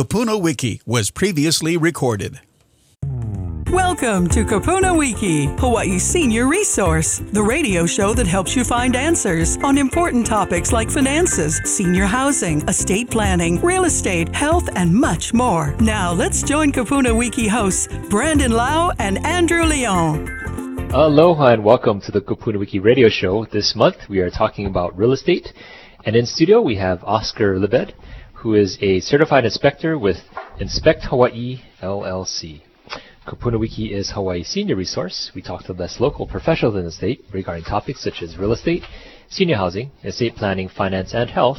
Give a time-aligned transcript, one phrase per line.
[0.00, 2.40] Kupuna Wiki was previously recorded.
[3.70, 9.58] Welcome to Kupuna Wiki, Hawaii's senior resource, the radio show that helps you find answers
[9.58, 15.76] on important topics like finances, senior housing, estate planning, real estate, health, and much more.
[15.80, 20.30] Now, let's join Kupuna Wiki hosts Brandon Lau and Andrew Leon.
[20.94, 23.44] Aloha and welcome to the Kupuna Wiki radio show.
[23.52, 25.52] This month we are talking about real estate.
[26.06, 27.92] And in studio we have Oscar Libed,
[28.40, 30.16] who is a certified inspector with
[30.58, 32.62] Inspect Hawaii LLC.
[33.26, 35.30] Kupuna Wiki is Hawaii's senior resource.
[35.34, 38.52] We talk to the best local professionals in the state regarding topics such as real
[38.52, 38.82] estate,
[39.28, 41.58] senior housing, estate planning, finance, and health,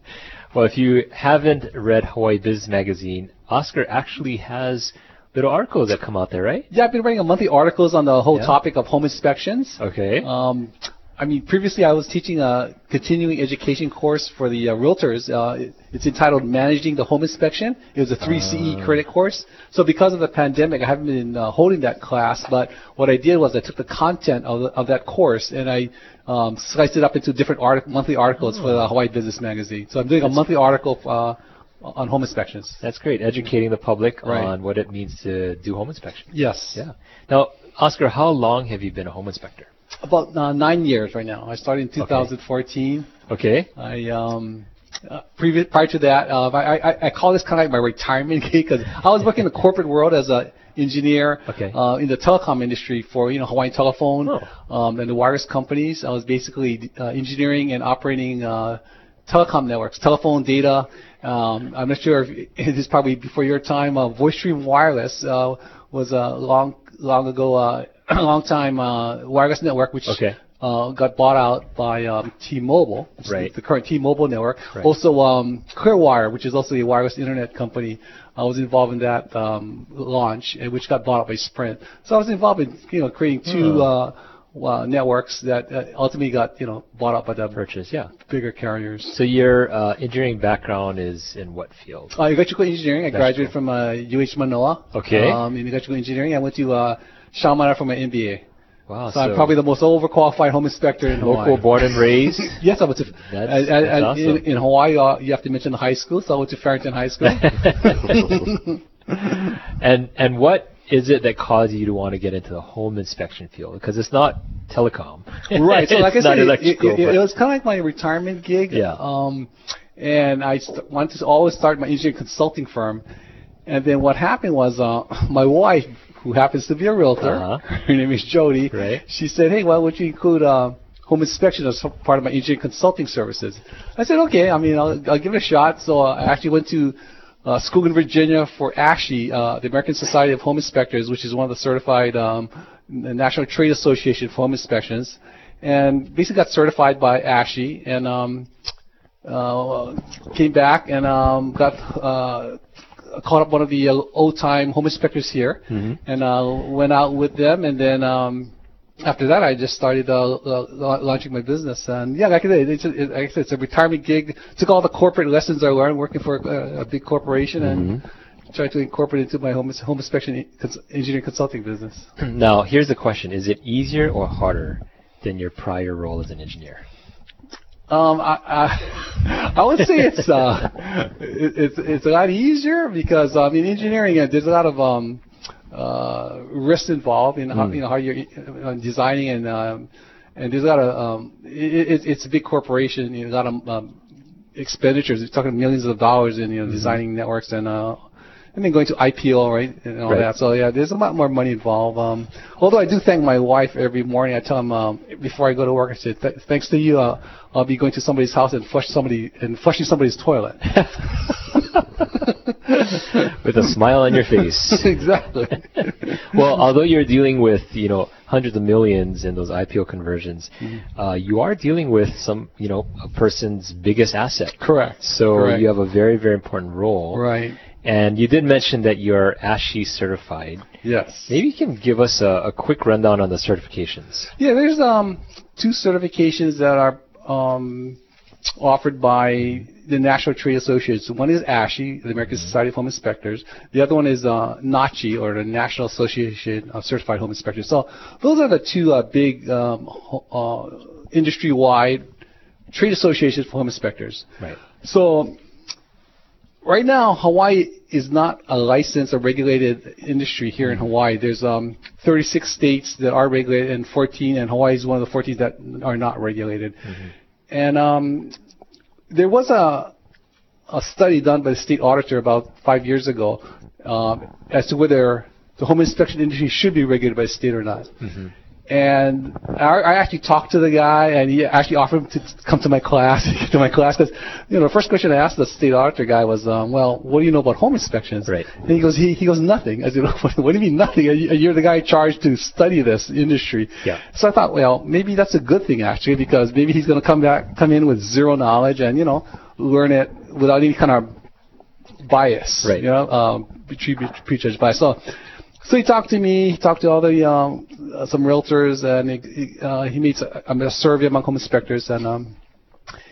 [0.55, 4.95] Well, if you haven't read Hawaii Business Magazine, Oscar actually has
[5.37, 6.65] little articles that come out there, right?
[6.71, 8.47] Yeah, I've been writing a monthly articles on the whole Yeah.
[8.47, 9.65] topic of home inspections.
[9.81, 10.23] Okay.
[10.25, 10.73] Um,
[11.19, 15.31] I mean, previously I was teaching a continuing education course for the uh, realtors.
[15.31, 17.75] Uh, it's entitled Managing the Home Inspection.
[17.95, 19.47] It was a 3 CE credit course.
[19.71, 22.45] So because of the pandemic, I haven't been uh, holding that class.
[22.51, 25.71] But what I did was I took the content of, the, of that course and
[25.71, 25.89] I
[26.27, 29.87] um, sliced it up into different artic- monthly articles for the Hawaii Business Magazine.
[29.91, 31.35] So I'm doing a monthly article uh,
[31.83, 32.75] on home inspections.
[32.83, 33.21] That's great.
[33.23, 34.45] Educating the public Right.
[34.45, 36.27] on what it means to do home inspection.
[36.33, 36.75] Yes.
[36.77, 36.93] Yeah.
[37.31, 37.49] Now,
[37.79, 39.67] Oscar, how long have you been a home inspector?
[40.03, 41.49] About uh, nine years right now.
[41.49, 43.07] I started in 2014.
[43.31, 43.69] Okay.
[43.77, 44.65] I um,
[45.09, 47.79] uh, previous prior to that, uh, I, I I call this kind of like my
[47.79, 51.71] retirement gig because I was working in the corporate world as a engineer Okay.
[51.73, 54.75] uh, in the telecom industry for you know Hawaiian Telephone Oh.
[54.75, 56.05] um, and the wireless companies.
[56.05, 58.79] I was basically uh, engineering and operating uh,
[59.33, 60.89] telecom networks, telephone data.
[61.27, 63.99] Um, I'm not sure if it is probably before your time.
[63.99, 65.57] Uh, VoiceStream Wireless uh,
[65.91, 70.37] was a long long ago, uh, long time uh, wireless network which Okay.
[70.61, 73.53] uh, got bought out by um, T-Mobile, Right.
[73.53, 74.57] the current T-Mobile network.
[74.75, 74.85] Right.
[74.85, 77.99] Also, um, Clearwire, which is also a wireless internet company,
[78.37, 81.81] I was involved in that um, launch, and which got bought out by Sprint.
[82.05, 84.13] So I was involved in you know creating two uh,
[84.65, 88.09] uh, networks that uh, ultimately got you know bought out by the Purchase, yeah.
[88.31, 89.13] bigger carriers.
[89.17, 92.15] So your uh, engineering background is in what field?
[92.19, 93.05] Uh, electrical engineering.
[93.05, 93.53] I Electrical.
[93.53, 94.85] graduated from uh, UH Manoa.
[94.95, 95.31] Okay.
[95.31, 97.01] Um, in electrical engineering, I went to uh,
[97.33, 98.45] Chaminade for my MBA.
[98.89, 99.11] Wow.
[99.11, 101.51] So, I'm probably the most overqualified home inspector in Hawaii.
[101.51, 102.41] local, born and raised.
[102.63, 103.05] Yes, I went to.
[103.33, 104.37] That's- that's awesome.
[104.37, 106.57] in, in Hawaii, uh, you have to mention the high school, so I went to
[106.57, 107.29] Farrington High School.
[109.83, 112.99] and and what is it that caused you to want to get into the home
[112.99, 113.75] inspection field?
[113.75, 114.37] Because it's not
[114.71, 115.25] telecom.
[115.51, 115.89] right.
[115.89, 117.77] So, like I It's not said, it, it, electrical, it- was kind of like my
[117.77, 118.73] retirement gig.
[118.73, 118.95] Yeah.
[118.99, 119.49] Um,
[119.97, 123.03] and I st- wanted to always start my engineering consulting firm.
[123.67, 125.85] And then what happened was, uh, my wife,
[126.23, 127.59] who happens to be a realtor, Uh-huh.
[127.87, 128.71] her name is Jody.
[128.73, 129.03] Right.
[129.09, 130.73] She said, "Hey, why would you include uh,
[131.05, 133.59] home inspection as part of my engineering consulting services?"
[133.97, 134.51] I said, "Okay.
[134.51, 136.95] I mean, I'll, I'll give it a shot." So I actually went to
[137.47, 141.35] uh, school in Virginia for ASHI, uh, the American Society of Home Inspectors, which is
[141.35, 142.51] one of the certified um,
[142.89, 145.19] the National Trade Association for Home Inspections,
[145.63, 148.47] and basically got certified by ASHI and um,
[149.27, 149.95] uh,
[150.37, 152.59] came back and um, got uh,
[153.25, 155.63] caught up one of the uh, old-time home inspectors here,
[156.07, 158.03] and uh, went out with them, and then.
[158.03, 158.53] Um,
[159.05, 162.69] after that, I just started uh, uh, launching my business, and yeah, like I said,
[162.69, 164.37] it's a, it, like I said, it's a retirement gig.
[164.59, 168.11] Took all the corporate lessons I learned working for a, a big corporation, and
[168.55, 172.07] try to incorporate it into my home home inspection cons- engineering consulting business.
[172.23, 174.81] Now, here's the question: Is it easier or harder
[175.23, 176.87] than your prior role as an engineer?
[177.89, 180.71] Um, I, I, I would say it's uh,
[181.21, 184.81] it, it's it's a lot easier because I mean engineering uh, there's a lot of
[184.81, 185.21] um,
[185.77, 188.17] uh, risk involved in how, you know how you're
[188.65, 189.89] uh, designing and um,
[190.35, 190.91] and there's a lot of
[191.21, 194.01] um, it, it, it's a big corporation, you know, a lot of um,
[194.55, 195.21] expenditures.
[195.21, 197.97] We're talking millions of dollars in you know designing networks and uh,
[198.55, 200.19] and then going to IPO, right, and all Right.
[200.21, 200.37] that.
[200.37, 201.99] So yeah, there's a lot more money involved.
[201.99, 202.27] Um,
[202.59, 204.35] although I do thank my wife every morning.
[204.35, 206.99] I tell him um, before I go to work, I say, "Th- thanks to you,
[206.99, 207.21] uh,
[207.55, 210.57] I'll be going to somebody's house and flush somebody and flushing somebody's toilet.
[213.45, 214.81] With a smile on your face.
[214.85, 215.47] exactly.
[216.35, 221.01] well, although you're dealing with you know hundreds of millions in those IPO conversions, Mm-hmm.
[221.01, 224.53] uh, you are dealing with some you know a person's biggest asset.
[224.61, 225.03] Correct.
[225.03, 225.61] So Correct.
[225.61, 227.19] you have a very very important role.
[227.19, 227.53] Right.
[227.85, 230.59] And you did mention that you're ASHI certified.
[230.83, 231.27] Yes.
[231.31, 234.27] Maybe you can give us a, a quick rundown on the certifications.
[234.39, 235.19] Yeah, there's um
[235.61, 237.97] two certifications that are um
[238.59, 241.11] offered by the National Trade Associations.
[241.11, 243.45] One is ASHI, the American Society of Home Inspectors.
[243.73, 247.69] The other one is uh, NACHI, or the National Association of Certified Home Inspectors.
[247.69, 247.89] So
[248.23, 252.05] those are the two uh, big um, ho- uh, industry-wide
[252.73, 254.25] trade associations for home inspectors.
[254.41, 254.59] Right.
[254.83, 255.37] So
[256.65, 261.17] right now, Hawaii is not a licensed or regulated industry here in Hawaii.
[261.17, 265.13] There's um, 36 states that are regulated and 14, and Hawaii is one of the
[265.13, 266.75] 14 that are not regulated.
[267.51, 268.33] And um,
[269.11, 269.95] there was a
[270.69, 273.41] a study done by the state auditor about five years ago
[273.85, 275.27] um, as to whether
[275.59, 277.87] the home inspection industry should be regulated by the state or not.
[278.69, 282.61] And I, I actually talked to the guy, and he actually offered him to come
[282.63, 283.23] to my class,
[283.53, 284.13] to my class, because
[284.49, 287.21] you know the first question I asked the state auditor guy was, um, "Well, what
[287.21, 288.45] do you know about home inspections?" Right.
[288.57, 291.05] And he goes, "He, he goes nothing." I said, "What, what do you mean nothing?
[291.05, 294.01] You- You're the guy charged to study this industry." Yeah.
[294.15, 297.07] So I thought, well, maybe that's a good thing actually, because maybe he's going to
[297.07, 299.27] come back, come in with zero knowledge, and you know,
[299.59, 301.09] learn it without any kind of
[302.09, 302.67] bias.
[302.69, 302.83] Right.
[302.83, 304.79] You know, um, pre- pre- prejudged bias.
[304.81, 305.01] So,
[305.69, 306.51] so he talked to me.
[306.51, 310.17] He talked to all the um, uh, some realtors, and he he, uh, he made
[310.21, 312.37] a, a survey among home inspectors, and um,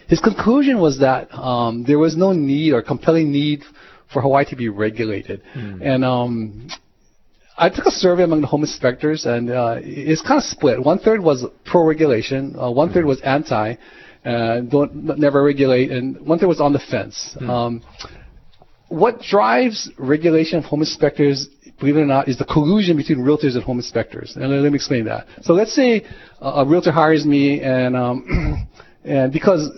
[0.09, 3.63] his conclusion was that um, there was no need or compelling need
[4.13, 5.43] for Hawaii to be regulated,
[5.83, 6.69] and um,
[7.57, 10.83] I took a survey among the home inspectors, and uh, it's kind of split.
[10.83, 13.75] One third was pro-regulation, uh, one third was anti,
[14.25, 17.37] uh, don't never regulate, and one third was on the fence.
[17.41, 17.83] Um,
[18.89, 21.49] what drives regulation of home inspectors,
[21.85, 24.37] believe it or not, is the collusion between realtors and home inspectors.
[24.37, 25.27] And let, let me explain that.
[25.43, 26.05] So let's say
[26.41, 28.69] uh, a realtor hires me, and um,
[29.05, 29.71] and because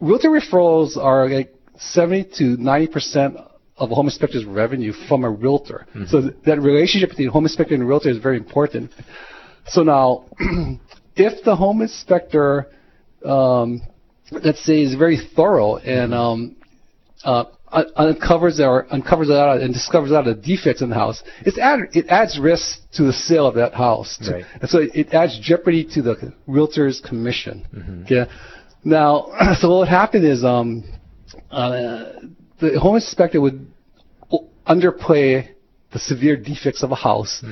[0.00, 3.36] realtor referrals are like 70 to 90 percent
[3.76, 5.86] of a home inspector's revenue from a realtor.
[6.08, 8.92] So th- that relationship between home inspector and realtor is very important.
[9.66, 10.26] So now,
[11.16, 12.68] if the home inspector,
[13.24, 13.82] um,
[14.30, 16.56] let's say, is very thorough and um,
[17.24, 20.88] uh, un- uncovers or uncovers a lot of, and discovers a lot of defects in
[20.90, 24.18] the house, it's add, it adds risk to the sale of that house.
[24.22, 24.44] To- Right.
[24.60, 27.64] And so it, it adds jeopardy to the realtor's commission.
[28.04, 28.30] Okay.
[28.84, 29.26] Now,
[29.58, 30.84] so what would happen is um,
[31.50, 32.04] uh,
[32.60, 33.66] the home inspector would
[34.66, 35.48] underplay
[35.92, 37.42] the severe defects of a house.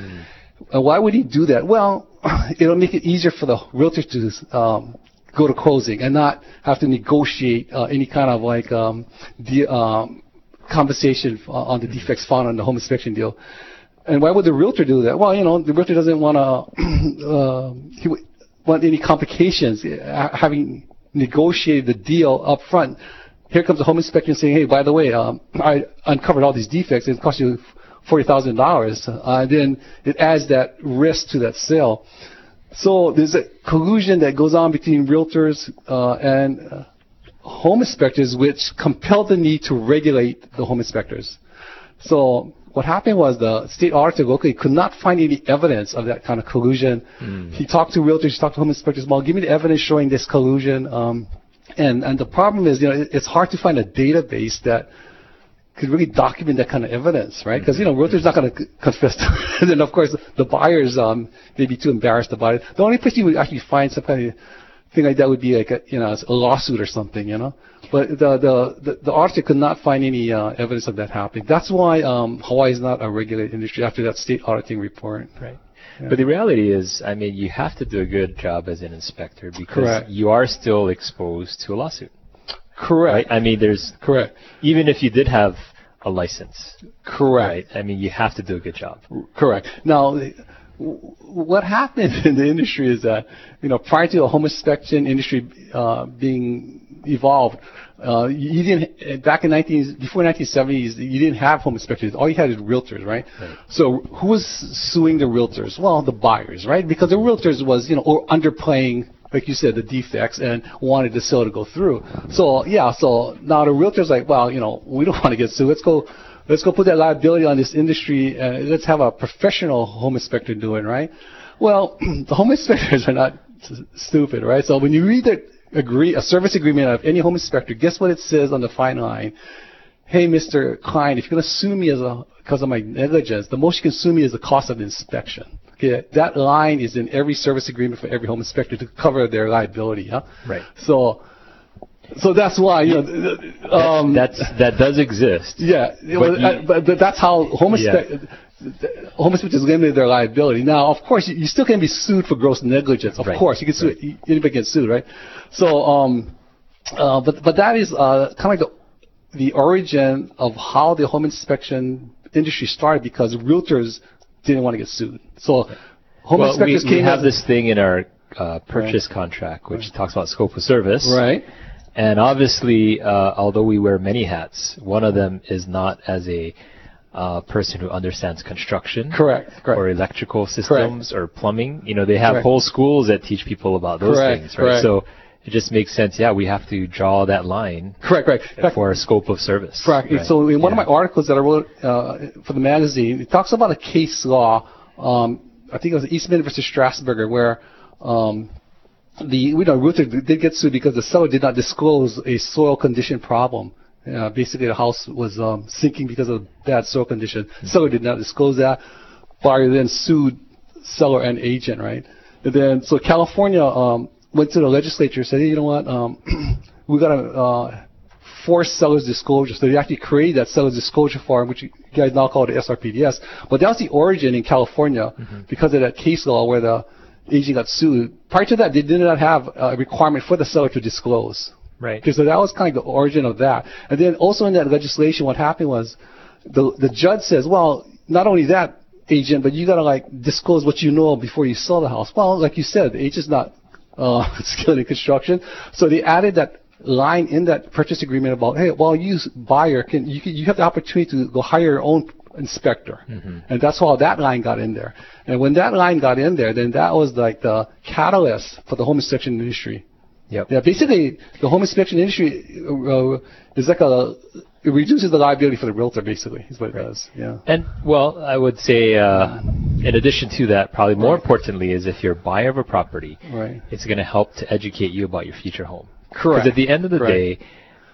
[0.73, 1.67] And why would he do that?
[1.67, 2.07] Well,
[2.59, 4.97] it'll make it easier for the realtor to um,
[5.37, 9.07] go to closing and not have to negotiate uh, any kind of like um,
[9.39, 10.23] the um,
[10.71, 13.37] compensation on the defects found on the home inspection deal.
[14.07, 15.19] And why would the realtor do that?
[15.19, 18.09] Well, you know, the realtor doesn't want to uh, he
[18.67, 22.99] want any complications uh, having negotiated the deal up front.
[23.49, 26.69] Here comes the home inspector saying, "Hey, by the way, um, I uncovered all these
[26.69, 27.09] defects.
[27.09, 27.59] It cost you
[28.09, 32.05] forty thousand dollars." Uh, then it adds that risk to that sale.
[32.75, 36.85] So there's a collusion that goes on between realtors uh, and uh,
[37.41, 41.39] home inspectors, which compelled the need to regulate the home inspectors.
[42.01, 46.25] So what happened was the state auditor locally could not find any evidence of that
[46.25, 47.05] kind of collusion.
[47.53, 49.07] He talked to realtors, he talked to home inspectors.
[49.07, 50.87] Well, give me the evidence showing this collusion.
[50.87, 51.27] Um,
[51.77, 54.89] and and the problem is, you know, it, it's hard to find a database that
[55.77, 57.61] could really document that kind of evidence, right?
[57.61, 59.57] Because you know, realtor's not going to confess to it.
[59.63, 62.63] and then of course the buyers um, may be too embarrassed about it.
[62.77, 64.35] The only place you would actually find some kind of
[64.95, 67.55] thing like that would be like a you know a lawsuit or something, you know.
[67.91, 71.47] But the the the, the auditor could not find any uh, evidence of that happening.
[71.49, 75.29] That's why um, Hawaii is not a regulated industry after that state auditing report.
[75.41, 75.59] Right.
[76.09, 78.95] But the reality is, I mean, you have to do a good job as an
[78.95, 80.09] inspector because Correct.
[80.09, 82.11] you are still exposed to a lawsuit.
[82.77, 83.29] Correct.
[83.29, 83.37] Right?
[83.37, 84.37] I mean, there's Correct.
[84.63, 85.55] even if you did have
[86.03, 86.77] a license.
[87.05, 87.69] Correct.
[87.75, 87.79] Right.
[87.79, 89.01] I mean, you have to do a good job.
[89.37, 89.69] Correct.
[89.85, 90.19] Now,
[90.79, 93.27] what happened in the industry is that,
[93.61, 97.59] you know, prior to the home inspection industry uh, being evolved,
[98.03, 102.15] uh, you didn't back in 19 before 1970s you didn't have home inspectors.
[102.15, 103.27] All you had is realtors, right?
[103.69, 105.79] So who was suing the realtors?
[105.79, 106.87] Well, the buyers, right?
[106.87, 109.11] Because the realtors was you know or underplaying.
[109.33, 112.05] Like you said, the defects and wanted the sale to go through.
[112.31, 115.51] So yeah, so now the realtors like, well, you know, we don't want to get
[115.51, 115.69] sued.
[115.69, 116.09] Let's go
[116.49, 120.55] let's go put that liability on this industry and let's have a professional home inspector
[120.55, 121.11] do it, right?
[121.61, 123.35] Well, the home inspectors are not
[123.95, 124.65] stupid, right?
[124.65, 128.11] So when you read the agree a service agreement of any home inspector, guess what
[128.11, 129.35] it says on the fine line?
[130.07, 130.81] Hey, Mr.
[130.81, 133.77] Klein, if you're going to sue me as a because of my negligence, the most
[133.77, 135.61] you can sue me is the cost of the inspection.
[135.81, 139.49] Okay, that line is in every service agreement for every home inspector to cover their
[139.49, 140.11] liability.
[140.47, 140.63] Right.
[140.77, 141.23] So,
[142.17, 143.03] so that's why you know.
[143.07, 145.55] th- th- Um, That's that does exist.
[145.59, 148.03] yeah, well, you- uh, but, but that's how home Yeah.
[149.23, 150.63] home inspectors limit their liability.
[150.65, 153.19] Now, of course, you, you still can be sued for gross negligence.
[153.19, 153.39] Of Right.
[153.39, 153.91] course, you can sue
[154.33, 155.07] anybody can sue, right?
[155.61, 156.13] So, um,
[156.93, 158.71] uh, but but that is uh, kind of like the
[159.43, 162.11] the origin of how the home inspection
[162.41, 164.01] industry started because realtors
[164.45, 165.21] didn't want to get sued.
[165.39, 165.65] So,
[166.23, 168.07] home Well, we, inspectors we came have this thing in our
[168.37, 171.13] uh, purchase contract, which talks about scope of service.
[171.17, 171.45] right.
[171.97, 176.55] And obviously, uh, although we wear many hats, one of them is not as a
[177.13, 179.11] uh, person who understands construction.
[179.11, 179.77] Correct, correct.
[179.79, 181.83] Or electrical systems or plumbing.
[181.85, 182.45] You know, they have Correct.
[182.45, 184.65] whole schools that teach people about those Correct, things, right?
[184.65, 184.83] correct.
[184.83, 185.05] So
[185.45, 186.19] it just makes sense.
[186.19, 188.29] Yeah, we have to draw that line Correct.
[188.57, 189.83] In fact, for a scope of service.
[189.85, 190.11] Correct.
[190.13, 190.27] right?
[190.27, 190.81] So in one Yeah.
[190.83, 194.25] of my articles that I wrote uh, for the magazine, it talks about a case
[194.27, 194.69] law.
[194.99, 195.41] Um,
[195.73, 197.61] I think it was Easton versus Strassburger, where
[198.01, 198.51] um,
[199.21, 202.77] the you know Ruther did get sued because the seller did not disclose a soil
[202.77, 203.73] condition problem.
[204.07, 207.49] Uh, basically, the house was um, sinking because of bad soil condition.
[207.65, 208.81] Seller did not disclose that.
[209.43, 210.39] Buyer then sued
[210.83, 212.05] seller and agent, right?
[212.45, 215.87] And then so California um, went to the legislature and said, hey, you know what,
[215.87, 216.23] um,
[216.87, 217.85] we got to uh,
[218.47, 219.55] force seller's disclosure.
[219.55, 223.19] So they actually created that seller's disclosure form, which you guys now call the SRPDS.
[223.49, 225.13] But that was the origin in California
[225.49, 226.87] because of that case law where the
[227.31, 228.13] agent got sued.
[228.31, 231.53] Prior to that, they did not have a requirement for the seller to disclose.
[231.79, 232.03] Right.
[232.03, 233.65] Okay, so that was kind of the origin of that.
[233.89, 235.97] And then also in that legislation, what happened was
[236.45, 240.79] the the judge says, well, not only that, agent, but you gotta like disclose what
[240.83, 242.13] you know before you sell the house.
[242.15, 243.55] Well, like you said, the agent's not
[244.01, 245.41] uh, skilled in construction,
[245.73, 250.07] so they added that line in that purchase agreement about, hey, well, you buyer can
[250.09, 253.05] you can, you have the opportunity to go hire your own inspector,
[253.49, 254.95] and that's how that line got in there.
[255.27, 258.85] And when that line got in there, then that was like the catalyst for the
[258.85, 259.85] home inspection industry.
[260.31, 260.47] Yep.
[260.51, 263.19] Yeah, basically, the home inspection industry uh,
[263.57, 264.15] is like a
[264.63, 266.03] it reduces the liability for the realtor.
[266.03, 267.09] Basically, is what it does.
[267.17, 267.39] Yeah.
[267.47, 269.41] And well, I would say, uh,
[269.83, 273.19] in addition to that, probably more importantly, is if you're a buyer of a property,
[273.33, 273.63] Right.
[273.71, 275.89] it's going to help to educate you about your future home.
[276.13, 276.45] Correct.
[276.45, 277.41] Because at the end of the Correct.
[277.41, 277.47] day,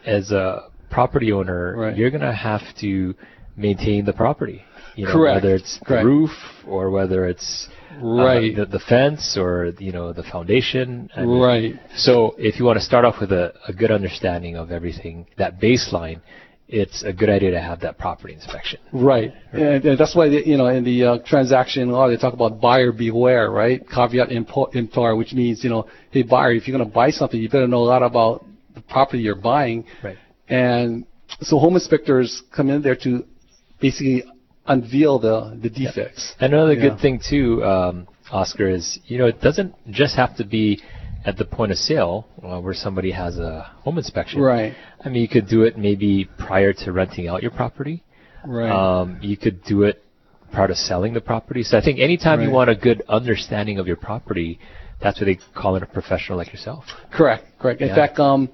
[0.05, 1.97] as a property owner, Right.
[1.97, 3.15] you're going to have to
[3.57, 4.63] maintain the property.
[4.97, 5.35] You know, Correct.
[5.45, 6.03] Whether it's Correct.
[6.03, 6.31] the roof
[6.67, 7.69] or whether it's
[8.03, 8.55] uh, Right.
[8.55, 11.11] the, the fence or you know the foundation.
[11.17, 11.81] I mean, Right.
[11.97, 15.61] So if you want to start off with a, a good understanding of everything, that
[15.61, 16.21] baseline,
[16.69, 18.81] it's a good idea to have that property inspection.
[18.93, 19.33] Right.
[19.53, 22.61] And, and that's why, they, you know, in the uh, transaction law, they talk about
[22.61, 23.81] buyer beware, right?
[23.89, 27.49] Caveat emptor, which means, you know, hey, buyer, if you're going to buy something, you
[27.49, 29.85] better know a lot about the property you're buying.
[30.03, 30.19] Right.
[30.49, 31.07] And
[31.41, 33.25] so home inspectors come in there to
[33.81, 34.25] basically
[34.69, 36.35] unveil the, the defects.
[36.41, 36.91] Another Yeah.
[36.91, 40.83] good thing too, um, Oscar, is you know it doesn't just have to be
[41.25, 44.41] at the point of sale uh, where somebody has a home inspection.
[44.41, 44.75] Right.
[45.05, 48.03] I mean, you could do it maybe prior to renting out your property.
[48.47, 48.71] Right.
[48.71, 50.03] Um, you could do it
[50.53, 51.63] prior to selling the property.
[51.65, 54.61] So I think anytime you want a good understanding of your property,
[55.03, 56.85] that's what they call in a professional like yourself.
[57.13, 57.81] Correct, correct.
[57.81, 57.95] In Yeah.
[57.97, 58.49] fact, um,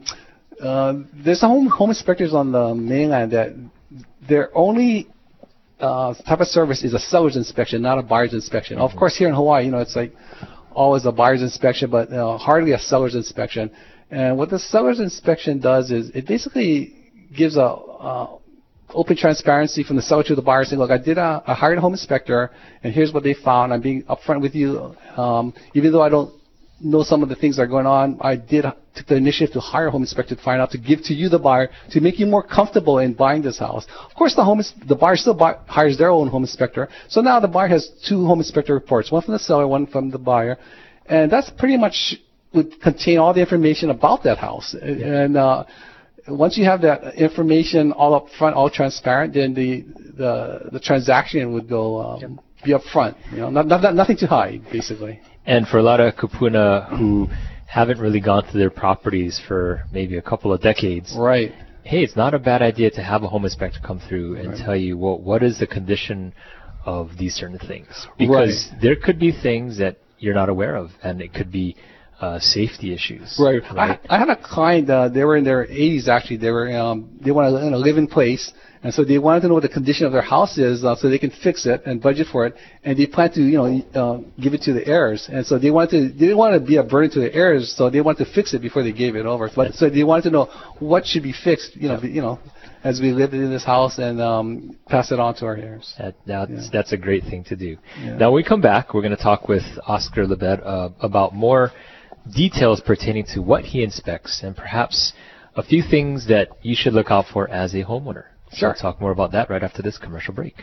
[0.63, 3.53] uh, there's some home, home inspectors on the mainland that
[4.27, 5.09] their only
[5.83, 8.79] uh, type of service is a seller's inspection, not a buyer's inspection.
[8.79, 10.13] Of course, here in Hawaii, you know, it's like
[10.73, 13.71] always a buyer's inspection, but uh, hardly a seller's inspection.
[14.11, 16.95] And what the seller's inspection does is it basically
[17.37, 18.37] gives a uh,
[18.91, 21.79] open transparency from the seller to the buyer, saying, "Look, I did a, I hired
[21.79, 22.51] a home inspector,
[22.83, 23.73] and here's what they found.
[23.73, 26.33] I'm being upfront with you, um, even though I don't
[26.83, 28.19] know some of the things that are going on.
[28.21, 31.03] I did took the initiative to hire a home inspector to find out to give
[31.05, 33.87] to you, the buyer, to make you more comfortable in buying this house.
[34.09, 36.89] Of course, the home ins- the buyer still buy, hires their own home inspector.
[37.09, 40.11] So now the buyer has two home inspector reports, one from the seller, one from
[40.11, 40.59] the buyer,
[41.07, 42.17] and that's pretty much
[42.55, 44.75] would contain all the information about that house.
[44.75, 45.65] And uh,
[46.29, 49.85] once you have that information all up front, all transparent, then the
[50.17, 53.17] the, the transaction would go um, be up front.
[53.31, 55.21] You know, not, not, nothing to hide, basically.
[55.47, 57.29] And for a lot of kupuna who
[57.67, 61.53] haven't really gone through their properties for maybe a couple of decades, Right.
[61.85, 64.59] hey, it's not a bad idea to have a home inspector come through and Right.
[64.59, 66.33] tell you well, what is the condition
[66.85, 68.09] of these certain things.
[68.19, 71.77] Because there could be things that you're not aware of, and it could be
[72.23, 73.37] uh, safety issues.
[73.39, 73.63] Right.
[73.65, 74.89] I, I had a client.
[74.89, 76.37] Uh, they were in their 80s actually.
[76.37, 78.53] They were um, they want to live in place,
[78.85, 81.11] and so they wanted to know what the condition of their house is, uh, so
[81.11, 82.55] they can fix it and budget for it.
[82.85, 83.67] And they plan to you know
[84.01, 85.29] uh, give it to the heirs.
[85.33, 87.75] And so they wanted to they didn't want to be a burden to the heirs,
[87.77, 89.51] so they wanted to fix it before they gave it over.
[89.55, 90.45] But so they wanted to know
[90.79, 91.75] what should be fixed.
[91.77, 92.39] You know, you know,
[92.85, 95.95] as we live in this house and um, pass it on to our heirs.
[95.99, 96.69] That, that's, Yeah.
[96.73, 97.77] that's a great thing to do.
[98.01, 98.17] Yeah.
[98.17, 101.71] Now, when we come back, we're going to talk with Oscar Libed uh, about more
[102.31, 105.13] details pertaining to what he inspects and perhaps
[105.57, 108.25] a few things that you should look out for as a homeowner.
[108.51, 108.69] So Sure.
[108.71, 110.63] we'll talk more about that right after this commercial break.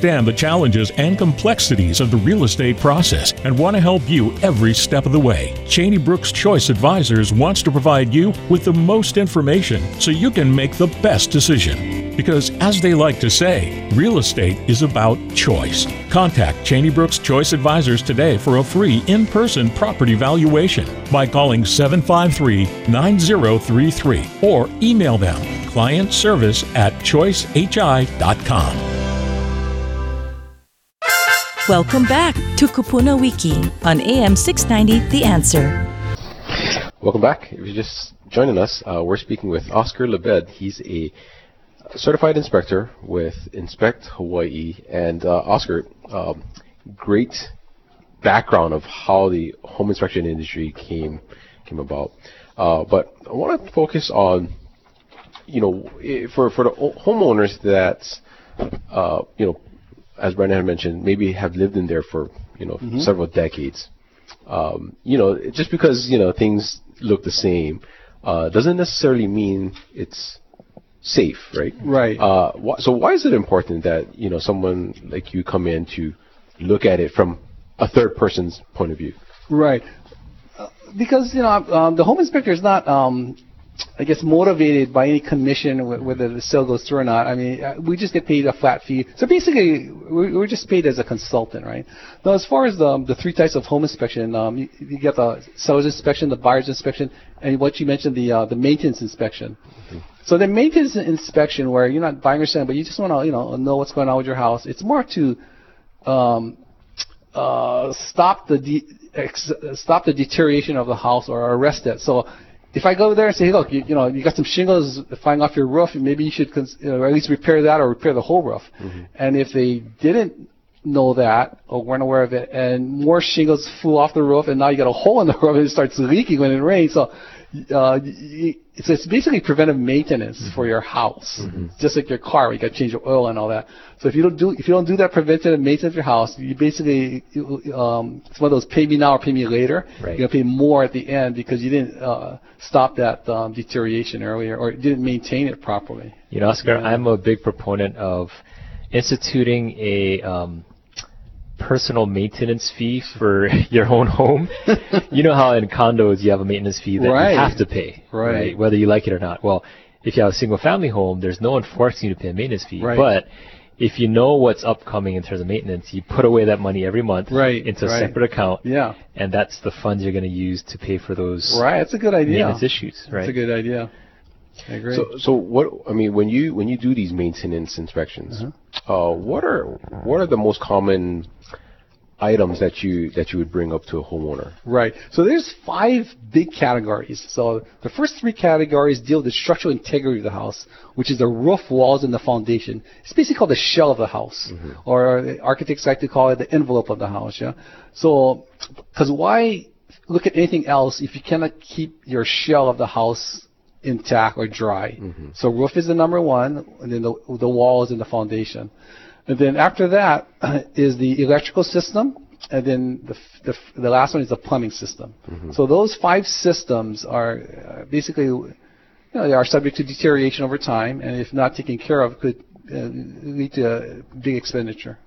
[0.01, 4.73] the challenges and complexities of the real estate process and want to help you every
[4.73, 5.53] step of the way.
[5.67, 10.53] Cheney Brooks Choice Advisors wants to provide you with the most information so you can
[10.53, 12.15] make the best decision.
[12.15, 15.87] Because, as they like to say, real estate is about choice.
[16.09, 21.63] Contact Cheney Brooks Choice Advisors today for a free in person property valuation by calling
[21.63, 28.90] 753 9033 or email them client service at choicehi.com.
[31.69, 35.87] Welcome back to Kupuna Wiki on AM 690 The Answer.
[37.01, 37.53] Welcome back.
[37.53, 40.49] If you're just joining us, uh, we're speaking with Oscar Libed.
[40.49, 41.13] He's a
[41.95, 44.73] certified inspector with Inspect Hawaii.
[44.89, 46.43] And uh, Oscar, um,
[46.95, 47.35] great
[48.23, 51.21] background of how the home inspection industry came
[51.67, 52.11] came about.
[52.57, 54.51] Uh, but I want to focus on,
[55.45, 55.91] you know,
[56.33, 56.71] for for the
[57.05, 58.01] homeowners that,
[58.89, 59.61] uh, you know,
[60.17, 63.89] as Brandon had mentioned, maybe have lived in there for you know several decades
[64.47, 67.81] um, you know, just because you know things look the same
[68.23, 70.39] uh, doesn't necessarily mean it's
[71.01, 71.73] safe, right?
[71.83, 72.19] Right.
[72.19, 75.85] Uh, wh- so why is it important that you know someone like you come in
[75.97, 76.13] to
[76.59, 77.39] look at it from
[77.79, 79.13] a third person's point of view?
[79.49, 79.83] Right.
[80.57, 83.37] Uh, because you know um, the home inspector is not, um,
[83.99, 87.27] I guess, motivated by any commission whether the sale goes through or not.
[87.27, 89.05] I mean, uh, we just get paid a flat fee.
[89.15, 91.85] So basically, we- we're just paid as a consultant, right?
[92.25, 95.15] Now, as far as the, the three types of home inspection, um, you, you get
[95.15, 99.57] the seller's inspection, the buyer's inspection, and what you mentioned, the uh, the maintenance inspection.
[100.23, 103.25] So the maintenance inspection, where you're not buying or selling, but you just want to,
[103.25, 104.65] you know, know what's going on with your house.
[104.65, 105.35] It's more to
[106.05, 106.57] um,
[107.33, 111.99] uh, stop the de- ex- stop the deterioration of the house or arrest it.
[112.01, 112.27] So
[112.73, 114.99] if I go there and say, hey, look, you, you know, you got some shingles
[115.21, 117.89] flying off your roof, maybe you should cons- you know, at least repair that or
[117.89, 118.61] repair the whole roof.
[118.79, 119.03] Mm-hmm.
[119.15, 120.49] And if they didn't
[120.83, 124.57] know that or weren't aware of it, and more shingles flew off the roof, and
[124.59, 126.93] now you got a hole in the roof and it starts leaking when it rains.
[126.93, 127.11] So
[127.53, 131.41] uh, y- it's, basically preventive maintenance for your house,
[131.79, 133.67] just like your car, where you got to change your oil and all that.
[133.99, 136.37] So if you don't do if you don't do that preventive maintenance of your house,
[136.39, 137.23] you basically
[137.73, 139.85] um, it's one of those pay me now or pay me later.
[140.01, 140.17] Right.
[140.17, 144.23] You're gonna pay more at the end because you didn't uh, stop that um, deterioration
[144.23, 146.13] earlier or didn't maintain it properly.
[146.29, 148.29] You know, Oscar, I'm a big proponent of
[148.91, 150.65] instituting a um,
[151.69, 154.49] personal maintenance fee for your own home.
[155.11, 157.31] you know how in condos you have a maintenance fee that Right.
[157.33, 158.57] you have to pay, Right.
[158.57, 159.43] Whether you like it or not.
[159.43, 159.63] Well,
[160.03, 162.33] if you have a single family home, there's no one forcing you to pay a
[162.33, 162.81] maintenance fee.
[162.83, 162.97] Right.
[162.97, 163.25] But
[163.77, 167.01] if you know what's upcoming in terms of maintenance, you put away that money every
[167.01, 167.99] month Right, into a right.
[167.99, 168.93] separate account, Yeah.
[169.15, 171.79] and that's the funds you're going to use to pay for those Right.
[171.79, 172.37] That's a good idea.
[172.45, 173.21] maintenance issues, right?
[173.21, 173.89] That's a good idea.
[174.67, 174.95] I agree.
[174.95, 175.67] So, so what?
[175.89, 178.43] I mean, when you when you do these maintenance inspections,
[178.87, 179.63] uh, what are
[180.03, 181.27] what are the most common
[182.21, 184.53] items that you that you would bring up to a homeowner?
[184.65, 184.93] Right.
[185.11, 187.25] So there's five big categories.
[187.29, 191.17] So the first three categories deal with the structural integrity of the house, which is
[191.17, 192.83] the roof, walls, and the foundation.
[193.03, 194.51] It's basically called the shell of the house,
[194.85, 197.41] or architects like to call it the envelope of the house.
[197.41, 197.53] Yeah.
[197.93, 198.45] So,
[198.91, 199.67] because why
[200.07, 203.47] look at anything else if you cannot keep your shell of the house
[203.83, 204.99] intact or dry.
[205.33, 208.69] So roof is the number one, and then the, the walls and the foundation.
[209.27, 210.27] And then after that
[210.75, 212.17] is the electrical system,
[212.49, 213.15] and then the,
[213.45, 215.13] the, the last one is the plumbing system.
[215.53, 218.53] So those five systems are uh, basically, you
[219.13, 222.43] know, they are subject to deterioration over time, and if not taken care of, could
[222.71, 222.89] uh,
[223.23, 224.97] lead to a big expenditure.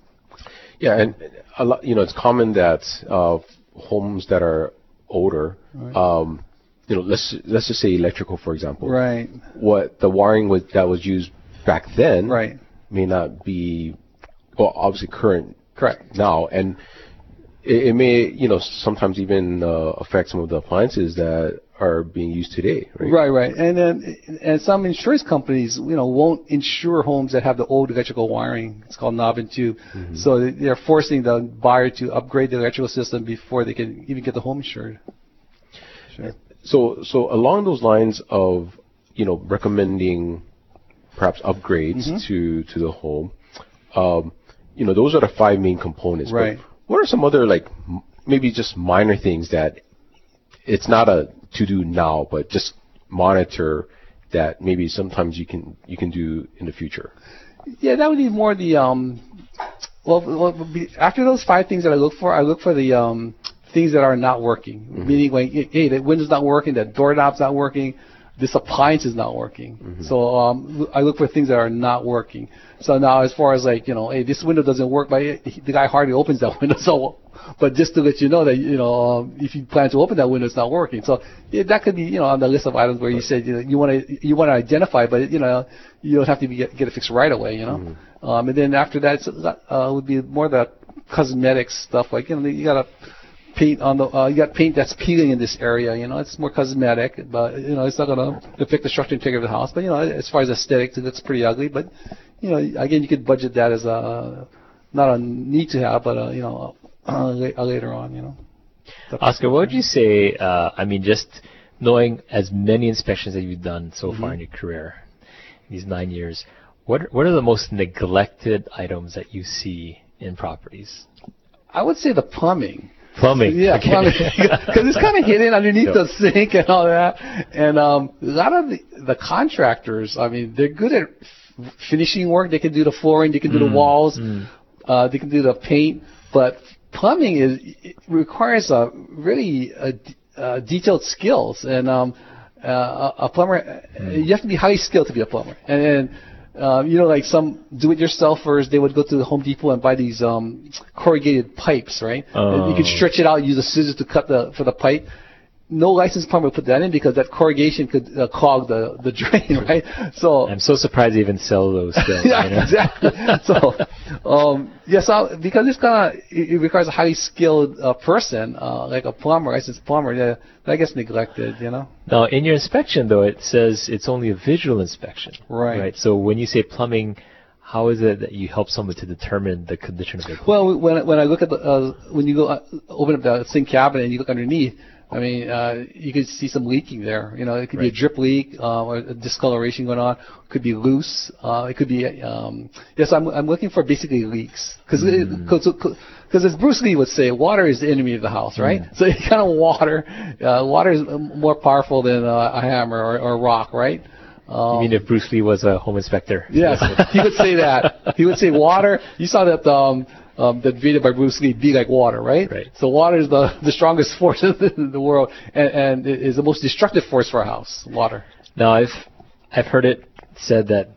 [0.79, 1.15] Yeah, and
[1.57, 3.39] a lot, you know, it's common that uh,
[3.75, 4.73] homes that are
[5.09, 5.57] older,
[5.95, 6.43] um,
[6.87, 8.89] you know, let's let's just say electrical, for example.
[8.89, 9.29] Right.
[9.55, 11.31] What the wiring was that was used
[11.65, 12.59] back then Right.
[12.91, 13.95] may not be,
[14.57, 16.15] well, obviously current Correct.
[16.15, 16.77] now, and
[17.63, 19.67] it, it may, you know, sometimes even uh,
[20.03, 22.89] affect some of the appliances that are being used today.
[22.99, 23.11] Right.
[23.11, 23.53] Right, right.
[23.55, 27.89] And then and some insurance companies, you know, won't insure homes that have the old
[27.91, 28.83] electrical wiring.
[28.85, 29.77] It's called knob and tube.
[30.15, 34.23] So they- they're forcing the buyer to upgrade the electrical system before they can even
[34.23, 34.99] get the home insured.
[36.15, 36.31] Sure.
[36.65, 38.73] So, so along those lines of,
[39.13, 40.41] you know, recommending
[41.17, 42.17] perhaps upgrades Mm-hmm.
[42.27, 43.31] to to the home,
[43.95, 44.31] um,
[44.75, 46.31] you know, those are the five main components.
[46.31, 46.57] but Right.
[46.87, 49.71] what are some other like m- maybe just minor things that
[50.65, 52.73] it's not a to do now, but just
[53.07, 53.87] monitor
[54.31, 57.11] that maybe sometimes you can you can do in the future.
[57.79, 59.21] Yeah, that would be more the um.
[60.05, 60.21] Well,
[60.99, 63.33] after those five things that I look for, I look for the um
[63.75, 64.79] things that are not working.
[65.05, 67.93] Meaning, like, hey, the window's not working, that doorknob's not working,
[68.39, 69.77] this appliance is not working.
[70.03, 72.49] So um, I look for things that are not working.
[72.79, 75.71] So now, as far as like, you know, hey, this window doesn't work, but the
[75.71, 76.77] guy hardly opens that window.
[76.79, 77.17] So,
[77.59, 80.17] but just to let you know that you know, um, if you plan to open
[80.17, 81.01] that window, it's not working.
[81.03, 83.45] So yeah, that could be, you know, on the list of items where you said
[83.45, 85.65] you know, you want to you want to identify, but you know,
[86.01, 87.55] you don't have to be, get, get it fixed right away.
[87.55, 90.71] You know, um, and then after that, it's, uh, would be more the
[91.13, 92.87] cosmetic stuff like you know, you gotta
[93.55, 95.95] paint on the uh, you got paint that's peeling in this area.
[95.95, 99.37] You know, it's more cosmetic, but you know, it's not gonna affect the structural integrity
[99.37, 99.71] of the house.
[99.73, 101.67] But you know, as far as aesthetics, looks pretty ugly.
[101.67, 101.89] But
[102.41, 104.47] you know, again, you could budget that as a
[104.93, 106.75] not a need to have, but a, you know,
[107.07, 108.15] uh, la- later on.
[108.15, 108.37] You know.
[109.21, 110.35] Oscar, what would you say?
[110.35, 111.27] Uh, I mean, just
[111.79, 114.21] knowing as many inspections that you've done so Mm-hmm.
[114.21, 114.93] far in your career,
[115.69, 116.45] these nine years,
[116.85, 121.05] what what are the most neglected items that you see in properties?
[121.73, 122.91] I would say the plumbing.
[123.17, 123.57] Plumbing.
[123.57, 126.03] Yeah, plumbing, because it's kind of hidden underneath Yeah.
[126.03, 127.15] the sink and all that.
[127.53, 132.29] And um, a lot of the, the contractors, I mean, they're good at f- finishing
[132.29, 132.51] work.
[132.51, 134.19] They can do the flooring, they can do the walls,
[134.85, 136.03] uh, they can do the paint.
[136.33, 136.57] But
[136.91, 142.13] plumbing is it requires a really uh d- uh, detailed skills, and um,
[142.61, 142.67] uh,
[143.19, 145.55] a a plumber, you have to be highly skilled to be a plumber.
[145.67, 146.09] And, and
[146.59, 149.95] uh, you know, like some do-it-yourselfers, they would go to the Home Depot and buy
[149.95, 152.25] these um, corrugated pipes, right?
[152.33, 152.95] And you could Oh.
[152.95, 155.07] stretch it out, use the scissors to cut the for the pipe.
[155.67, 159.11] No licensed plumber would put that in because that corrugation could uh, clog the the
[159.11, 159.83] drain, right?
[160.15, 162.21] So I'm so surprised they even sell those still.
[162.23, 163.09] yeah, exactly.
[163.45, 163.73] So,
[164.29, 168.55] um, yes, I, because it's kind of it, it requires a highly skilled uh, person,
[168.61, 170.13] uh, like a plumber, licensed plumber.
[170.13, 170.35] Yeah,
[170.67, 171.87] that gets neglected, you know.
[172.11, 175.33] Now, in your inspection, though, it says it's only a visual inspection.
[175.49, 175.79] Right.
[175.79, 175.95] Right.
[175.95, 177.17] So when you say plumbing,
[177.61, 180.67] how is it that you help someone to determine the condition of their plumbing?
[180.67, 183.23] Well, when I- when I look at the uh, when you go uh, open up
[183.23, 184.75] the sink cabinet and you look underneath,
[185.11, 187.33] I mean, uh, you could see some leaking there.
[187.37, 190.17] You know, it could be a drip leak uh, or a discoloration going on.
[190.49, 191.31] Could be loose.
[191.41, 192.21] Uh, it could be.
[192.21, 197.31] Um, yes, I'm I'm looking for basically leaks because because as Bruce Lee would say,
[197.31, 198.81] water is the enemy of the house, right?
[198.95, 200.05] So you kind of water.
[200.41, 204.01] Uh, water is um, more powerful than uh, a hammer or, or a rock, right?
[204.47, 206.45] Um, you mean if Bruce Lee was a home inspector?
[206.51, 208.15] Yes, he would say that.
[208.15, 208.99] He would say water.
[209.17, 210.05] You saw that um,
[210.37, 212.49] um, that video by Bruce Lee, "Be like water," right?
[212.51, 212.67] Right.
[212.75, 216.43] So water is the the strongest force in the world, and, and it is the
[216.43, 217.87] most destructive force for a house.
[217.89, 218.23] Water.
[218.55, 218.95] Now, I've
[219.51, 220.89] I've heard it said that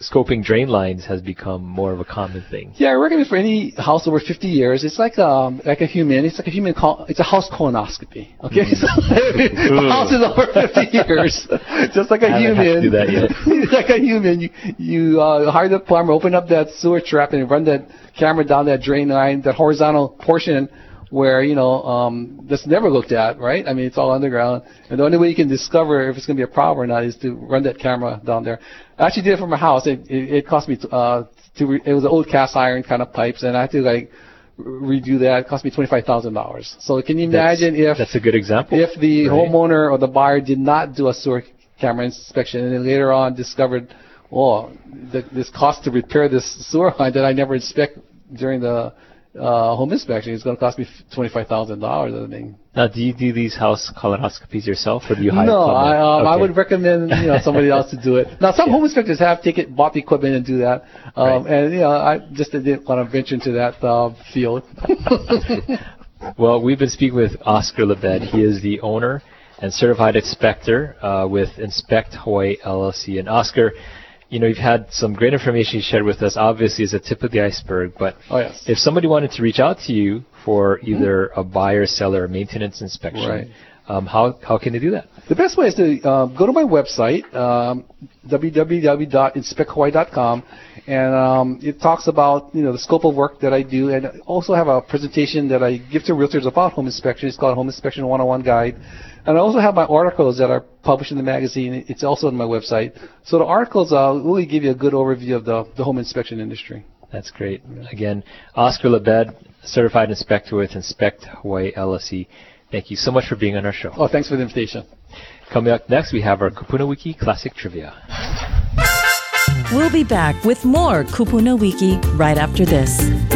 [0.00, 2.72] scoping drain lines has become more of a common thing.
[2.76, 4.84] Yeah, I recommend for any house over 50 years.
[4.84, 6.24] It's like um like a human.
[6.24, 6.74] It's like a human.
[6.74, 8.28] Col- it's a house colonoscopy.
[8.44, 11.48] Okay, so the house is over 50 years,
[11.94, 12.82] just like a I human.
[12.82, 13.30] do that yet.
[13.72, 17.50] like a human, you you uh, hire the plumber, open up that sewer trap, and
[17.50, 20.68] run that camera down that drain line, that horizontal portion
[21.10, 23.66] where you know um, that's never looked at, right?
[23.68, 26.36] I mean, it's all underground, and the only way you can discover if it's going
[26.36, 28.58] to be a problem or not is to run that camera down there.
[28.98, 29.86] I actually did it for my house.
[29.86, 31.24] It it, it cost me uh,
[31.58, 33.82] to re- it was an old cast iron kind of pipes, and I had to
[33.82, 34.10] like
[34.58, 35.40] redo that.
[35.40, 36.76] It cost me twenty five thousand dollars.
[36.80, 38.78] So can you That's- imagine if that's a good example.
[38.80, 39.36] if the right?
[39.36, 41.42] homeowner or the buyer did not do a sewer
[41.80, 43.94] camera inspection and then later on discovered,
[44.32, 44.70] oh,
[45.12, 47.98] th- this cost to repair this sewer line that I never inspect
[48.34, 48.94] during the
[49.38, 50.32] uh, home inspection.
[50.34, 52.14] It's going to cost me twenty five thousand dollars.
[52.14, 52.56] I think.
[52.74, 55.46] Now, do you do these house colonoscopies yourself, or do you hire?
[55.46, 58.28] No, I, um, I would recommend you know somebody else to do it.
[58.40, 60.84] Now, some home inspectors have taken bought the equipment and do that,
[61.16, 61.64] um, Right.
[61.64, 64.62] and you know I just didn't want to venture into that uh, field.
[66.38, 68.22] Well, we've been speaking with Oscar Libed.
[68.22, 69.22] He is the owner
[69.60, 73.18] and certified inspector uh, with Inspect Hawaii LLC.
[73.18, 73.72] And Oscar,
[74.28, 76.36] you know, you've had some great information you shared with us.
[76.36, 77.92] Obviously, is a tip of the iceberg.
[77.98, 78.64] But Oh, yes.
[78.68, 82.80] if somebody wanted to reach out to you for either a buyer, seller, or maintenance
[82.80, 83.48] inspection, Right.
[83.88, 85.06] um, how how can they do that?
[85.28, 87.84] The best way is to um, go to my website, um,
[88.28, 90.42] www.inspecthawaii.com,
[90.86, 94.06] and um, it talks about you know the scope of work that I do, and
[94.06, 97.28] I also have a presentation that I give to realtors about home inspection.
[97.28, 98.76] It's called Home Inspection 101 Guide,
[99.26, 101.84] and I also have my articles that are published in the magazine.
[101.88, 102.96] It's also on my website.
[103.24, 106.38] So the articles uh, really give you a good overview of the, the home inspection
[106.38, 106.84] industry.
[107.12, 107.62] That's great.
[107.90, 108.22] Again,
[108.54, 112.26] Oscar Libed, certified inspector with Inspect Hawaii LLC.
[112.70, 113.92] Thank you so much for being on our show.
[113.96, 114.84] Oh, thanks for the invitation.
[115.52, 117.94] Coming up next, we have our Kupuna Wiki Classic Trivia.
[119.72, 123.35] We'll be back with more Kupuna Wiki right after this.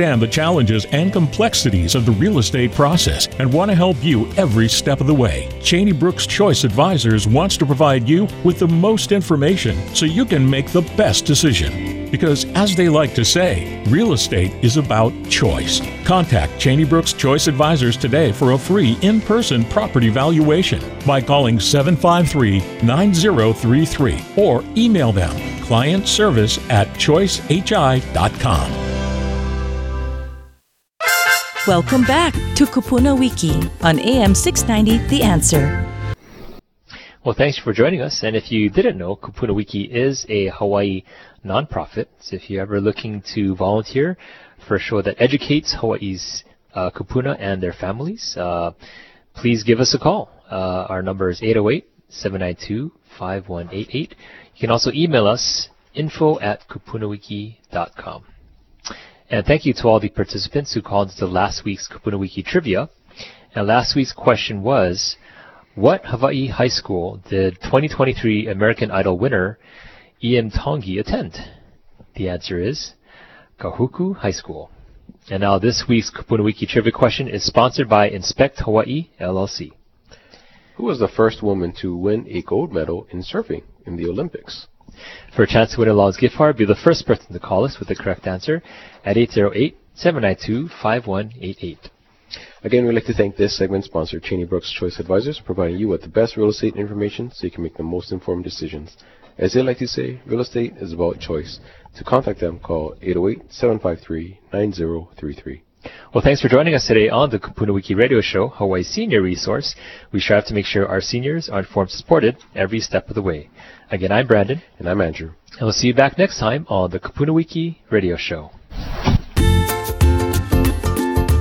[0.00, 4.68] the challenges and complexities of the real estate process and want to help you every
[4.68, 5.48] step of the way.
[5.62, 10.48] Cheney Brooks Choice Advisors wants to provide you with the most information so you can
[10.48, 12.08] make the best decision.
[12.10, 15.80] Because, as they like to say, real estate is about choice.
[16.04, 21.60] Contact Cheney Brooks Choice Advisors today for a free in person property valuation by calling
[21.60, 28.89] 753 9033 or email them client service at choicehi.com.
[31.66, 35.86] Welcome back to Kupuna Wiki on AM 690 The Answer.
[37.22, 38.22] Well, thanks for joining us.
[38.22, 41.02] And if you didn't know, Kupuna Wiki is a Hawaii
[41.44, 42.06] nonprofit.
[42.18, 44.16] So if you're ever looking to volunteer
[44.66, 46.44] for a show that educates Hawaii's
[46.74, 48.70] uh, kupuna and their families, uh,
[49.34, 50.30] please give us a call.
[50.50, 53.92] Uh, our number is 808-792-5188.
[53.92, 54.08] You
[54.58, 58.24] can also email us info at kupunawiki.com.
[59.30, 62.90] And thank you to all the participants who called into last week's Kupuna Wiki trivia.
[63.54, 65.16] And last week's question was,
[65.76, 69.60] what Hawaii high school did 2023 American Idol winner
[70.20, 71.38] Iam Tongi attend?
[72.16, 72.94] The answer is
[73.60, 74.68] Kahuku High School.
[75.30, 79.70] And now this week's Kupuna Wiki trivia question is sponsored by Inspect Hawaii LLC.
[80.74, 84.66] Who was the first woman to win a gold medal in surfing in the Olympics?
[85.34, 87.64] For a chance to win a Law's gift card, be the first person to call
[87.64, 88.62] us with the correct answer
[89.04, 91.78] at 808-792-5188.
[92.62, 96.02] Again, we'd like to thank this segment sponsor, Cheney Brooks Choice Advisors, providing you with
[96.02, 98.96] the best real estate information so you can make the most informed decisions.
[99.38, 101.60] As they like to say, real estate is about choice.
[101.96, 105.62] To contact them, call 808-753-9033.
[106.14, 109.74] Well, thanks for joining us today on the Kupuna Wiki Radio Show, Hawaii's senior resource.
[110.12, 113.22] We strive to make sure our seniors are informed and supported every step of the
[113.22, 113.48] way.
[113.90, 115.30] Again, I'm Brandon, And I'm Andrew.
[115.52, 118.50] and we'll see you back next time on the Kupuna Wiki Radio Show.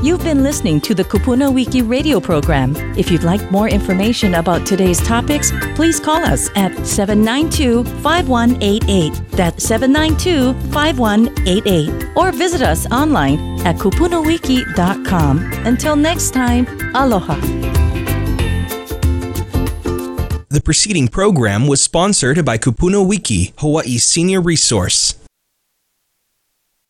[0.02, 2.74] You've been listening to the Kupuna Wiki radio program.
[2.98, 9.12] If you'd like more information about today's topics, please call us at 792 5188.
[9.32, 12.16] That's 792 5188.
[12.16, 15.52] Or visit us online at kupunawiki.com.
[15.66, 17.36] Until next time, aloha.
[20.48, 25.16] The preceding program was sponsored by Kupuna Wiki, Hawaii's senior resource.